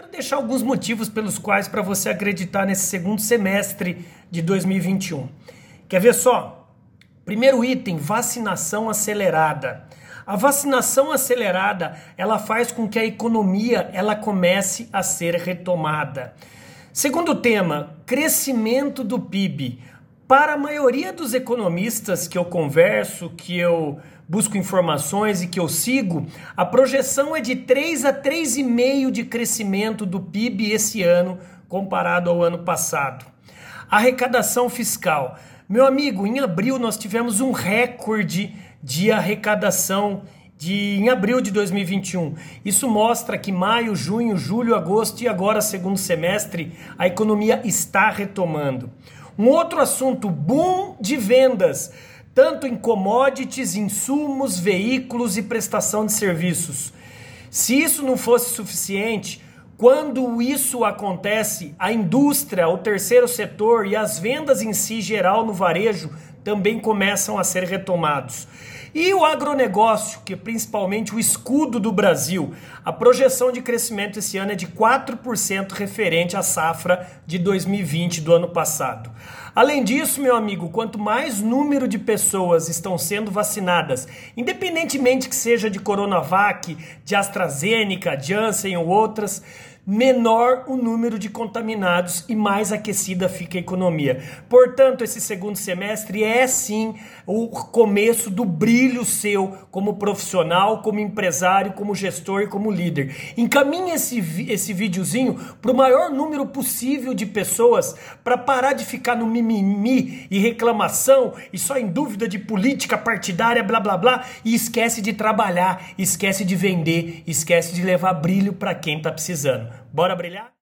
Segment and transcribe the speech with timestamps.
[0.00, 5.28] Quero deixar alguns motivos pelos quais para você acreditar nesse segundo semestre de 2021.
[5.86, 6.66] Quer ver só?
[7.22, 9.86] Primeiro item, vacinação acelerada.
[10.26, 16.32] A vacinação acelerada, ela faz com que a economia ela comece a ser retomada.
[16.94, 19.82] Segundo tema, crescimento do PIB.
[20.30, 23.98] Para a maioria dos economistas que eu converso, que eu
[24.28, 26.24] busco informações e que eu sigo,
[26.56, 31.36] a projeção é de 3 a 3,5 de crescimento do PIB esse ano
[31.68, 33.26] comparado ao ano passado.
[33.90, 35.36] Arrecadação fiscal.
[35.68, 40.22] Meu amigo, em abril nós tivemos um recorde de arrecadação
[40.56, 42.36] de, em abril de 2021.
[42.64, 48.92] Isso mostra que maio, junho, julho, agosto e agora segundo semestre a economia está retomando.
[49.40, 51.90] Um outro assunto, boom de vendas,
[52.34, 56.92] tanto em commodities, insumos, veículos e prestação de serviços.
[57.50, 59.42] Se isso não fosse suficiente,
[59.78, 65.54] quando isso acontece, a indústria, o terceiro setor e as vendas em si geral no
[65.54, 66.10] varejo
[66.44, 68.46] também começam a ser retomados.
[68.92, 72.52] E o agronegócio, que é principalmente o escudo do Brasil,
[72.84, 78.32] a projeção de crescimento esse ano é de 4% referente à safra de 2020 do
[78.32, 79.10] ano passado.
[79.54, 85.68] Além disso, meu amigo, quanto mais número de pessoas estão sendo vacinadas, independentemente que seja
[85.68, 89.42] de Coronavac, de AstraZeneca, Janssen ou outras,
[89.86, 94.22] menor o número de contaminados e mais aquecida fica a economia.
[94.48, 96.94] Portanto, esse segundo semestre é sim
[97.26, 103.34] o começo do brilho seu como profissional, como empresário, como gestor e como líder.
[103.36, 109.16] Encaminhe esse, esse videozinho para o maior número possível de pessoas para parar de ficar
[109.16, 114.54] no mimimi e reclamação e só em dúvida de política partidária, blá blá blá, e
[114.54, 119.70] esquece de trabalhar, esquece de vender, esquece de levar brilho para quem está precisando.
[119.92, 120.52] Bora brilhar?